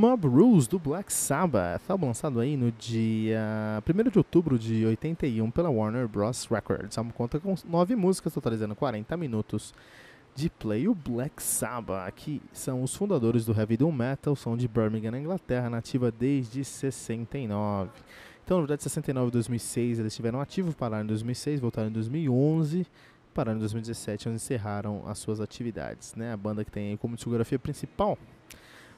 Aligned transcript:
Mob 0.00 0.26
Rules 0.26 0.66
do 0.66 0.78
Black 0.78 1.12
Sabbath, 1.12 1.82
álbum 1.86 2.06
lançado 2.06 2.40
aí 2.40 2.56
no 2.56 2.72
dia 2.72 3.82
1 3.86 4.10
de 4.10 4.16
outubro 4.16 4.58
de 4.58 4.86
81 4.86 5.50
pela 5.50 5.68
Warner 5.68 6.08
Bros. 6.08 6.46
Records. 6.46 6.96
O 6.96 7.00
álbum 7.00 7.10
conta 7.10 7.38
com 7.38 7.54
nove 7.66 7.94
músicas, 7.94 8.32
totalizando 8.32 8.74
40 8.74 9.14
minutos 9.18 9.74
de 10.34 10.48
play. 10.48 10.88
O 10.88 10.94
Black 10.94 11.42
Sabbath, 11.42 12.14
que 12.14 12.40
são 12.50 12.82
os 12.82 12.94
fundadores 12.94 13.44
do 13.44 13.52
Heavy 13.52 13.76
Doom 13.76 13.92
Metal, 13.92 14.34
são 14.34 14.56
de 14.56 14.66
Birmingham, 14.66 15.10
na 15.10 15.20
Inglaterra, 15.20 15.68
nativa 15.68 16.10
desde 16.10 16.64
69. 16.64 17.90
Então, 18.42 18.56
na 18.56 18.62
verdade, 18.62 18.82
69 18.82 19.28
e 19.28 19.32
2006 19.32 19.98
eles 19.98 20.14
estiveram 20.14 20.40
ativos, 20.40 20.74
pararam 20.74 21.04
em 21.04 21.08
2006, 21.08 21.60
voltaram 21.60 21.90
em 21.90 21.92
2011 21.92 22.86
pararam 23.34 23.58
em 23.58 23.60
2017, 23.60 24.28
onde 24.28 24.36
encerraram 24.36 25.04
as 25.06 25.18
suas 25.18 25.40
atividades. 25.40 26.14
Né? 26.16 26.32
A 26.32 26.36
banda 26.36 26.64
que 26.64 26.70
tem 26.70 26.96
como 26.96 27.14
discografia 27.14 27.58
principal 27.60 28.18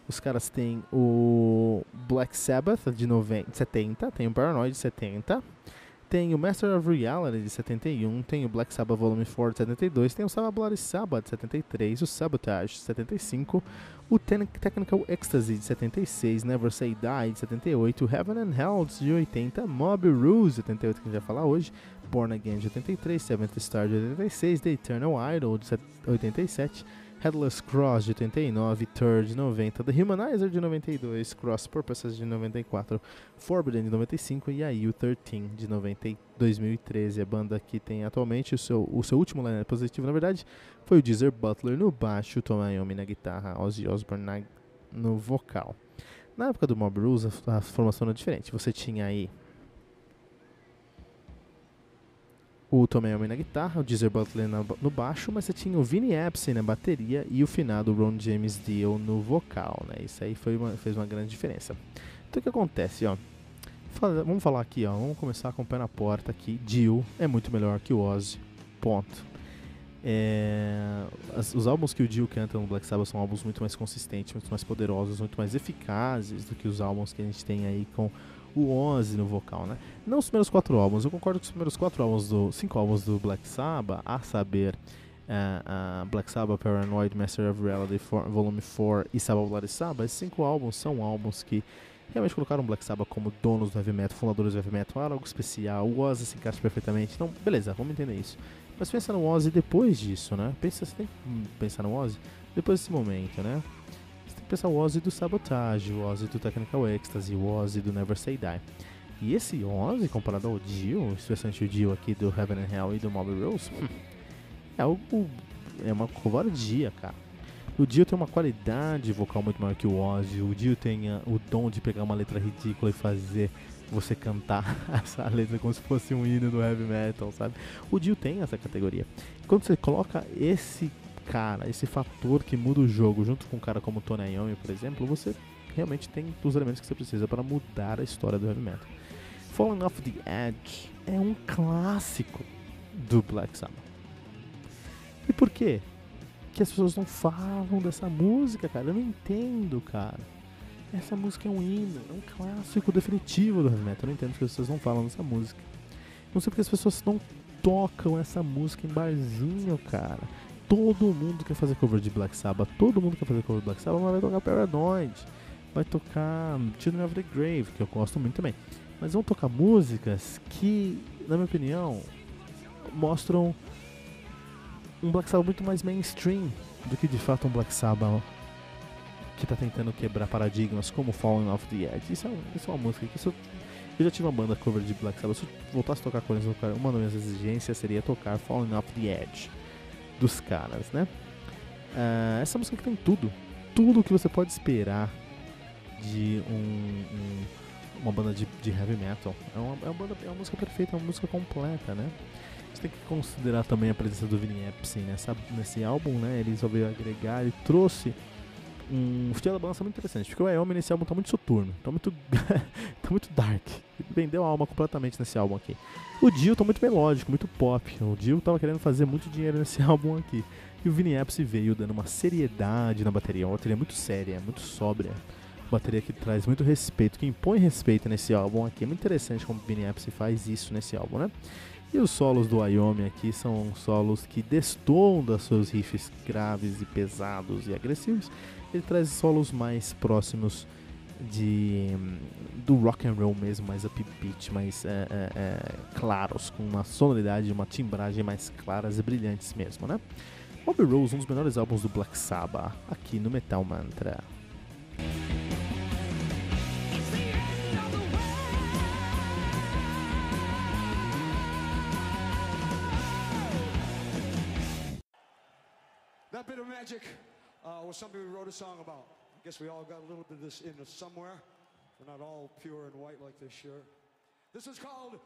os 0.08 0.20
caras 0.20 0.48
têm 0.48 0.82
o 0.92 1.82
Black 2.08 2.36
Sabbath 2.36 2.90
de 2.94 3.06
90, 3.06 3.52
70, 3.52 4.10
tem 4.10 4.26
o 4.26 4.32
Paranoid 4.32 4.72
de 4.72 4.78
70, 4.78 5.42
tem 6.12 6.34
o 6.34 6.38
Master 6.38 6.76
of 6.76 6.86
Reality 6.86 7.42
de 7.42 7.48
71, 7.48 8.22
tem 8.22 8.44
o 8.44 8.48
Black 8.48 8.74
Sabbath 8.74 8.98
Volume 8.98 9.24
4 9.24 9.52
de 9.52 9.58
72, 9.58 10.12
tem 10.12 10.26
o 10.26 10.28
Sabbath 10.28 10.54
Bloody 10.54 10.76
Sabbath 10.76 11.24
de 11.24 11.30
73, 11.30 12.02
o 12.02 12.06
Sabotage 12.06 12.74
de 12.74 12.80
75, 12.80 13.62
o 14.10 14.18
Ten 14.18 14.44
Technical 14.44 15.04
Ecstasy 15.08 15.54
de 15.56 15.64
76, 15.64 16.44
Never 16.44 16.70
Say 16.70 16.94
Die 16.94 17.32
de 17.32 17.38
78, 17.38 18.10
Heaven 18.12 18.38
and 18.38 18.52
Hell 18.54 18.84
de 18.84 19.10
80, 19.10 19.66
Mob 19.66 20.06
Rules 20.06 20.56
de 20.56 20.60
88, 20.60 21.00
que 21.00 21.08
a 21.08 21.12
gente 21.12 21.18
vai 21.18 21.26
falar 21.26 21.46
hoje, 21.46 21.72
Born 22.10 22.34
Again 22.34 22.58
de 22.58 22.66
83, 22.66 23.22
Seventh 23.22 23.56
Star 23.58 23.88
de 23.88 23.94
86, 23.94 24.60
The 24.60 24.70
Eternal 24.70 25.14
Idol 25.34 25.56
de 25.56 25.66
87, 26.06 26.84
Headless 27.22 27.62
Cross 27.62 28.04
de 28.04 28.10
89, 28.10 28.84
Third 28.86 29.28
de 29.28 29.36
90, 29.36 29.84
The 29.84 30.02
Humanizer 30.02 30.50
de 30.50 30.60
92, 30.60 31.34
Cross 31.34 31.68
Purposes 31.68 32.16
de 32.16 32.24
94, 32.24 33.00
Forbidden 33.36 33.84
de 33.84 33.90
95 33.90 34.50
e 34.50 34.64
aí 34.64 34.88
o 34.88 34.92
13 34.92 35.16
de 35.56 35.68
90, 35.68 36.18
2013. 36.36 37.22
A 37.22 37.24
banda 37.24 37.60
que 37.60 37.78
tem 37.78 38.04
atualmente 38.04 38.56
o 38.56 38.58
seu, 38.58 38.88
o 38.92 39.04
seu 39.04 39.18
último 39.18 39.40
line 39.48 39.64
positivo, 39.64 40.04
na 40.04 40.12
verdade, 40.12 40.44
foi 40.84 40.98
o 40.98 41.02
Deezer 41.02 41.30
Butler 41.30 41.78
no 41.78 41.92
baixo, 41.92 42.42
Tom 42.42 42.60
Iommi 42.68 42.96
na 42.96 43.04
guitarra, 43.04 43.56
Ozzy 43.62 43.86
Osbourne 43.86 44.24
na, 44.24 44.42
no 44.90 45.16
vocal. 45.16 45.76
Na 46.36 46.48
época 46.48 46.66
do 46.66 46.74
Mob 46.74 46.98
Rules, 46.98 47.24
a, 47.46 47.58
a 47.58 47.60
formação 47.60 48.06
era 48.08 48.14
diferente. 48.14 48.50
Você 48.50 48.72
tinha 48.72 49.06
aí 49.06 49.30
o 52.74 52.86
Tom 52.86 53.06
Iommi 53.06 53.28
na 53.28 53.36
guitarra, 53.36 53.82
o 53.82 53.84
Deezer 53.84 54.10
Butler 54.10 54.48
no 54.48 54.90
baixo, 54.90 55.30
mas 55.30 55.44
você 55.44 55.52
tinha 55.52 55.78
o 55.78 55.82
Vinny 55.82 56.14
Epstein 56.14 56.54
na 56.54 56.62
bateria 56.62 57.26
e 57.30 57.44
o 57.44 57.46
finado 57.46 57.92
Ron 57.92 58.18
James 58.18 58.58
Dio 58.64 58.98
no 58.98 59.20
vocal, 59.20 59.84
né? 59.86 59.96
Isso 60.02 60.24
aí 60.24 60.34
foi 60.34 60.56
uma, 60.56 60.70
fez 60.70 60.96
uma 60.96 61.04
grande 61.04 61.28
diferença. 61.28 61.76
Então 62.30 62.40
o 62.40 62.42
que 62.42 62.48
acontece, 62.48 63.04
ó? 63.04 63.14
Fala, 63.90 64.24
vamos 64.24 64.42
falar 64.42 64.62
aqui, 64.62 64.86
ó. 64.86 64.92
Vamos 64.92 65.18
começar 65.18 65.52
com 65.52 65.60
o 65.60 65.66
pé 65.66 65.76
na 65.76 65.86
porta 65.86 66.30
aqui. 66.30 66.58
Dio 66.64 67.04
é 67.18 67.26
muito 67.26 67.52
melhor 67.52 67.78
que 67.78 67.92
o 67.92 68.00
Ozzy. 68.00 68.40
Ponto. 68.80 69.22
É, 70.02 71.04
as, 71.36 71.54
os 71.54 71.66
álbuns 71.66 71.92
que 71.92 72.02
o 72.02 72.08
Dio 72.08 72.26
canta 72.26 72.58
no 72.58 72.66
Black 72.66 72.86
Sabbath 72.86 73.08
são 73.08 73.20
álbuns 73.20 73.44
muito 73.44 73.60
mais 73.60 73.76
consistentes, 73.76 74.32
muito 74.32 74.48
mais 74.48 74.64
poderosos, 74.64 75.20
muito 75.20 75.36
mais 75.36 75.54
eficazes 75.54 76.46
do 76.46 76.54
que 76.54 76.66
os 76.66 76.80
álbuns 76.80 77.12
que 77.12 77.20
a 77.20 77.24
gente 77.26 77.44
tem 77.44 77.66
aí 77.66 77.86
com 77.94 78.10
o 78.54 78.76
Ozzy 78.76 79.16
no 79.16 79.24
vocal, 79.24 79.66
né? 79.66 79.76
Não 80.06 80.18
os 80.18 80.28
primeiros 80.28 80.50
quatro 80.50 80.76
álbuns, 80.78 81.04
eu 81.04 81.10
concordo 81.10 81.38
com 81.38 81.44
os 81.44 81.50
primeiros 81.50 81.76
quatro 81.76 82.02
álbuns 82.02 82.28
do. 82.28 82.52
cinco 82.52 82.78
álbuns 82.78 83.02
do 83.04 83.18
Black 83.18 83.46
Sabbath, 83.46 84.02
a 84.04 84.18
saber. 84.20 84.74
Uh, 85.22 86.02
uh, 86.02 86.06
Black 86.06 86.30
Sabbath, 86.30 86.58
Paranoid, 86.58 87.16
Master 87.16 87.48
of 87.48 87.62
Reality, 87.62 87.96
for, 87.96 88.28
Volume 88.28 88.60
4 88.60 89.08
e 89.14 89.20
Sabbath 89.20 89.48
Bloody 89.48 89.68
Sabbath, 89.68 90.04
esses 90.04 90.18
cinco 90.18 90.42
álbuns 90.42 90.74
são 90.74 91.00
álbuns 91.00 91.44
que 91.44 91.62
realmente 92.12 92.34
colocaram 92.34 92.62
Black 92.62 92.84
Sabbath 92.84 93.08
como 93.08 93.32
donos 93.40 93.70
do 93.70 93.78
heavy 93.78 93.92
metal, 93.92 94.18
fundadores 94.18 94.52
do 94.52 94.58
heavy 94.58 94.70
metal, 94.70 95.02
era 95.02 95.14
algo 95.14 95.24
especial, 95.24 95.86
o 95.86 96.00
Ozzy 96.00 96.26
se 96.26 96.36
encaixa 96.36 96.60
perfeitamente, 96.60 97.14
então 97.14 97.30
beleza, 97.44 97.72
vamos 97.72 97.92
entender 97.92 98.14
isso. 98.14 98.36
Mas 98.78 98.90
pensa 98.90 99.12
no 99.12 99.24
Ozzy 99.24 99.50
depois 99.50 99.98
disso, 99.98 100.36
né? 100.36 100.52
Pensa, 100.60 100.84
você 100.84 100.94
tem 100.96 101.06
que 101.06 101.48
pensar 101.58 101.82
no 101.82 101.94
Ozzy 101.94 102.18
depois 102.54 102.80
desse 102.80 102.92
momento, 102.92 103.40
né? 103.42 103.62
Pensar 104.52 104.68
o 104.68 104.76
Ozzy 104.76 105.00
do 105.00 105.10
Sabotage, 105.10 105.94
o 105.94 106.04
Ozzy 106.04 106.26
do 106.26 106.38
Technical 106.38 106.86
Ecstasy, 106.86 107.34
o 107.34 107.46
Ozzy 107.46 107.80
do 107.80 107.90
Never 107.90 108.18
Say 108.18 108.36
Die. 108.36 108.60
E 109.22 109.34
esse 109.34 109.64
Ozzy, 109.64 110.08
comparado 110.08 110.46
ao 110.46 110.58
Dio, 110.58 111.14
especialmente 111.14 111.64
o 111.64 111.68
Dio 111.68 111.90
aqui 111.90 112.14
do 112.14 112.26
Heaven 112.26 112.58
and 112.58 112.68
Hell 112.70 112.94
e 112.94 112.98
do 112.98 113.10
Mob 113.10 113.30
Rose, 113.42 113.70
é 114.76 114.82
algo. 114.82 115.26
É 115.86 115.90
uma 115.90 116.06
covardia, 116.06 116.92
cara. 117.00 117.14
O 117.78 117.86
Dio 117.86 118.04
tem 118.04 118.14
uma 118.14 118.26
qualidade 118.26 119.10
vocal 119.10 119.42
muito 119.42 119.58
maior 119.58 119.74
que 119.74 119.86
o 119.86 119.98
Ozzy. 119.98 120.42
O 120.42 120.54
Dio 120.54 120.76
tem 120.76 121.10
uh, 121.10 121.22
o 121.26 121.40
dom 121.50 121.70
de 121.70 121.80
pegar 121.80 122.02
uma 122.02 122.14
letra 122.14 122.38
ridícula 122.38 122.90
e 122.90 122.92
fazer 122.92 123.50
você 123.90 124.14
cantar 124.14 124.76
essa 125.02 125.26
letra 125.30 125.58
como 125.58 125.72
se 125.72 125.80
fosse 125.80 126.12
um 126.12 126.26
hino 126.26 126.50
do 126.50 126.60
heavy 126.60 126.84
metal, 126.84 127.32
sabe? 127.32 127.54
O 127.90 127.98
Dio 127.98 128.14
tem 128.14 128.42
essa 128.42 128.58
categoria. 128.58 129.06
Quando 129.48 129.64
você 129.64 129.78
coloca 129.78 130.26
esse 130.38 130.90
cara, 131.22 131.68
esse 131.68 131.86
fator 131.86 132.42
que 132.44 132.56
muda 132.56 132.80
o 132.80 132.88
jogo, 132.88 133.24
junto 133.24 133.46
com 133.46 133.56
um 133.56 133.60
cara 133.60 133.80
como 133.80 134.00
Tony 134.00 134.34
Iommi, 134.34 134.56
por 134.56 134.70
exemplo, 134.70 135.06
você 135.06 135.34
realmente 135.74 136.08
tem 136.08 136.34
os 136.42 136.56
elementos 136.56 136.80
que 136.80 136.86
você 136.86 136.94
precisa 136.94 137.26
para 137.26 137.42
mudar 137.42 138.00
a 138.00 138.02
história 138.02 138.38
do 138.38 138.46
heavy 138.46 138.60
metal. 138.60 138.86
Falling 139.52 139.82
Off 139.82 140.00
the 140.02 140.48
Edge 140.48 140.90
é 141.06 141.18
um 141.18 141.34
clássico 141.46 142.44
do 143.08 143.22
Black 143.22 143.56
Sabbath. 143.56 143.76
E 145.28 145.32
por 145.32 145.50
quê? 145.50 145.80
Que 146.52 146.62
as 146.62 146.70
pessoas 146.70 146.96
não 146.96 147.04
falam 147.04 147.78
dessa 147.82 148.08
música, 148.08 148.68
cara. 148.68 148.88
Eu 148.88 148.94
não 148.94 149.00
entendo, 149.00 149.80
cara. 149.80 150.20
Essa 150.92 151.16
música 151.16 151.48
é 151.48 151.50
um 151.50 151.62
hino, 151.62 152.00
é 152.10 152.12
um 152.12 152.20
clássico 152.36 152.92
definitivo 152.92 153.62
do 153.62 153.68
heavy 153.68 153.82
metal. 153.82 154.00
Eu 154.02 154.06
não 154.08 154.14
entendo 154.14 154.36
que 154.36 154.44
as 154.44 154.50
pessoas 154.50 154.68
não 154.68 154.78
falam 154.78 155.04
dessa 155.04 155.22
música. 155.22 155.60
Não 156.34 156.40
sei 156.40 156.50
porque 156.50 156.60
as 156.60 156.68
pessoas 156.68 157.02
não 157.04 157.20
tocam 157.62 158.18
essa 158.18 158.42
música 158.42 158.86
em 158.86 158.90
barzinho, 158.90 159.78
cara 159.78 160.20
todo 160.72 161.04
mundo 161.12 161.44
quer 161.44 161.52
fazer 161.52 161.74
cover 161.74 162.00
de 162.00 162.08
Black 162.08 162.34
Sabbath, 162.34 162.66
todo 162.78 162.98
mundo 162.98 163.14
quer 163.14 163.26
fazer 163.26 163.42
cover 163.42 163.60
de 163.60 163.66
Black 163.66 163.82
Sabbath, 163.82 164.00
mas 164.00 164.12
vai 164.12 164.20
tocar 164.22 164.40
Paranoid, 164.40 165.12
vai 165.74 165.84
tocar 165.84 166.58
Children 166.78 167.04
of 167.04 167.14
the 167.14 167.22
Grave, 167.34 167.66
que 167.76 167.82
eu 167.82 167.86
gosto 167.86 168.18
muito 168.18 168.36
também. 168.36 168.54
Mas 168.98 169.12
vão 169.12 169.22
tocar 169.22 169.50
músicas 169.50 170.40
que, 170.48 170.98
na 171.28 171.36
minha 171.36 171.44
opinião, 171.44 172.00
mostram 172.94 173.54
um 175.02 175.10
Black 175.10 175.28
Sabbath 175.28 175.44
muito 175.44 175.62
mais 175.62 175.82
mainstream 175.82 176.50
do 176.86 176.96
que 176.96 177.06
de 177.06 177.18
fato 177.18 177.48
um 177.48 177.50
Black 177.50 177.74
Sabbath 177.74 178.22
que 179.36 179.46
tá 179.46 179.54
tentando 179.54 179.92
quebrar 179.92 180.26
paradigmas 180.26 180.90
como 180.90 181.12
Falling 181.12 181.50
Off 181.50 181.66
the 181.66 181.84
Edge. 181.84 182.14
Isso 182.14 182.26
é, 182.26 182.30
isso 182.56 182.70
é 182.70 182.74
uma 182.74 182.82
música 182.82 183.06
que 183.06 183.18
isso, 183.18 183.34
eu 183.98 184.04
já 184.06 184.10
tive 184.10 184.26
uma 184.26 184.32
banda 184.32 184.56
cover 184.56 184.82
de 184.82 184.94
Black 184.94 185.20
Sabbath. 185.20 185.36
Se 185.36 185.42
eu 185.42 185.48
voltasse 185.70 186.00
a 186.00 186.04
tocar 186.04 186.22
com 186.22 186.32
eles, 186.32 186.46
uma 186.46 186.90
das 186.92 186.98
minhas 186.98 187.14
exigências 187.14 187.76
seria 187.76 188.00
tocar 188.00 188.38
Falling 188.38 188.72
Off 188.72 188.90
the 188.98 189.22
Edge 189.22 189.50
dos 190.22 190.38
caras, 190.40 190.86
né? 190.92 191.06
Uh, 191.94 192.40
essa 192.40 192.56
música 192.56 192.76
que 192.76 192.82
tem 192.82 192.94
tudo, 192.96 193.30
tudo 193.74 194.02
que 194.02 194.12
você 194.12 194.28
pode 194.28 194.52
esperar 194.52 195.10
de 196.00 196.42
um, 196.48 196.54
um, 196.54 197.44
uma 198.02 198.12
banda 198.12 198.32
de, 198.32 198.46
de, 198.62 198.70
heavy 198.70 198.96
metal. 198.96 199.34
É 199.54 199.58
uma, 199.58 199.76
é, 199.82 199.86
uma 199.86 199.94
banda, 199.94 200.16
é 200.22 200.26
uma 200.26 200.36
música 200.36 200.56
perfeita, 200.56 200.94
é 200.94 200.98
uma 200.98 201.04
música 201.04 201.26
completa, 201.26 201.94
né? 201.94 202.08
Você 202.72 202.82
tem 202.82 202.90
que 202.90 202.98
considerar 203.06 203.64
também 203.64 203.90
a 203.90 203.94
presença 203.94 204.26
do 204.26 204.38
Vinny 204.38 204.66
Epstein 204.68 205.02
nessa, 205.02 205.36
nesse 205.50 205.84
álbum, 205.84 206.12
né? 206.12 206.40
Ele 206.40 206.54
veio 206.54 206.88
agregar, 206.88 207.42
ele 207.42 207.52
trouxe 207.64 208.14
um 208.90 209.30
estilo 209.32 209.54
da 209.54 209.58
balança 209.58 209.84
muito 209.84 209.94
interessante, 209.94 210.28
porque 210.28 210.42
o 210.42 210.46
Wyoming 210.46 210.74
nesse 210.74 210.92
álbum 210.92 211.04
tá 211.04 211.14
muito 211.14 211.28
soturno, 211.28 211.74
tá 211.82 211.90
muito, 211.90 212.12
tá 213.02 213.10
muito 213.10 213.28
dark. 213.32 213.62
Vendeu 214.10 214.44
a 214.44 214.46
alma 214.46 214.66
completamente 214.66 215.18
nesse 215.18 215.38
álbum 215.38 215.56
aqui. 215.56 215.76
O 216.20 216.30
Dio 216.30 216.56
tá 216.56 216.64
muito 216.64 216.82
melódico, 216.82 217.30
muito 217.30 217.46
pop. 217.46 217.96
O 218.00 218.16
Dio 218.16 218.40
tava 218.40 218.58
querendo 218.58 218.78
fazer 218.78 219.04
muito 219.04 219.28
dinheiro 219.30 219.58
nesse 219.58 219.80
álbum 219.82 220.16
aqui. 220.16 220.44
E 220.84 220.88
o 220.88 220.92
Vinny 220.92 221.16
Appice 221.16 221.44
veio 221.44 221.74
dando 221.74 221.92
uma 221.92 222.06
seriedade 222.06 223.04
na 223.04 223.10
bateria, 223.10 223.46
uma 223.46 223.56
bateria 223.56 223.76
muito 223.76 223.92
séria, 223.92 224.40
muito 224.40 224.60
sóbria. 224.60 225.12
Uma 225.62 225.78
bateria 225.78 226.02
que 226.02 226.12
traz 226.12 226.46
muito 226.46 226.64
respeito, 226.64 227.18
que 227.18 227.26
impõe 227.26 227.58
respeito 227.58 228.08
nesse 228.08 228.34
álbum 228.34 228.66
aqui. 228.66 228.84
É 228.84 228.86
muito 228.86 229.00
interessante 229.00 229.46
como 229.46 229.60
o 229.60 229.66
Vinny 229.66 229.86
Appice 229.86 230.10
faz 230.10 230.48
isso 230.48 230.74
nesse 230.74 230.96
álbum, 230.96 231.18
né? 231.18 231.30
E 231.92 231.98
os 231.98 232.10
solos 232.10 232.46
do 232.46 232.58
Wyoming 232.58 233.06
aqui 233.06 233.32
são 233.32 233.74
solos 233.74 234.24
que 234.24 234.42
destoam 234.42 235.22
dos 235.22 235.42
seus 235.42 235.70
riffs 235.70 236.10
graves 236.26 236.80
e 236.80 236.86
pesados 236.86 237.68
e 237.68 237.74
agressivos 237.74 238.30
ele 238.74 238.82
traz 238.82 239.10
solos 239.10 239.52
mais 239.52 239.92
próximos 239.92 240.66
de 241.20 241.88
do 242.66 242.74
rock 242.76 243.06
and 243.06 243.12
roll 243.12 243.34
mesmo, 243.34 243.66
mais 243.66 243.84
upbeat, 243.84 244.52
mais 244.52 244.84
é, 244.84 245.06
é, 245.10 245.30
é, 245.34 245.74
claros, 245.94 246.50
com 246.50 246.62
uma 246.62 246.84
sonoridade, 246.84 247.52
uma 247.52 247.66
timbragem 247.66 248.24
mais 248.24 248.52
claras 248.64 248.98
e 248.98 249.02
brilhantes 249.02 249.54
mesmo, 249.54 249.86
né? 249.86 250.00
Bobby 250.64 250.84
Rose, 250.84 251.14
um 251.14 251.18
dos 251.18 251.26
melhores 251.26 251.56
álbuns 251.58 251.82
do 251.82 251.88
Black 251.88 252.16
Sabbath, 252.16 252.72
aqui 252.88 253.18
no 253.18 253.30
Metal 253.30 253.64
Mantra. 253.64 254.22
That 266.32 266.46
bit 266.46 266.58
of 266.58 266.66
magic 266.66 267.02
uh, 267.62 267.80
was 267.84 267.98
something 267.98 268.18
we 268.18 268.26
wrote 268.26 268.48
a 268.48 268.52
song 268.52 268.78
about. 268.80 269.04
I 269.36 269.44
guess 269.44 269.60
we 269.60 269.68
all 269.68 269.84
got 269.84 269.98
a 269.98 270.08
little 270.08 270.24
bit 270.26 270.38
of 270.38 270.40
this 270.40 270.62
in 270.62 270.72
us 270.80 270.88
somewhere. 270.88 271.42
We're 272.00 272.10
not 272.10 272.22
all 272.22 272.50
pure 272.58 272.86
and 272.86 272.94
white 272.94 273.20
like 273.20 273.38
this 273.38 273.52
shirt. 273.52 273.84
This 274.54 274.66
is 274.66 274.78
called 274.78 275.18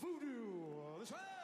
Voodoo. 0.00 0.98
This 1.00 1.12
way. 1.12 1.43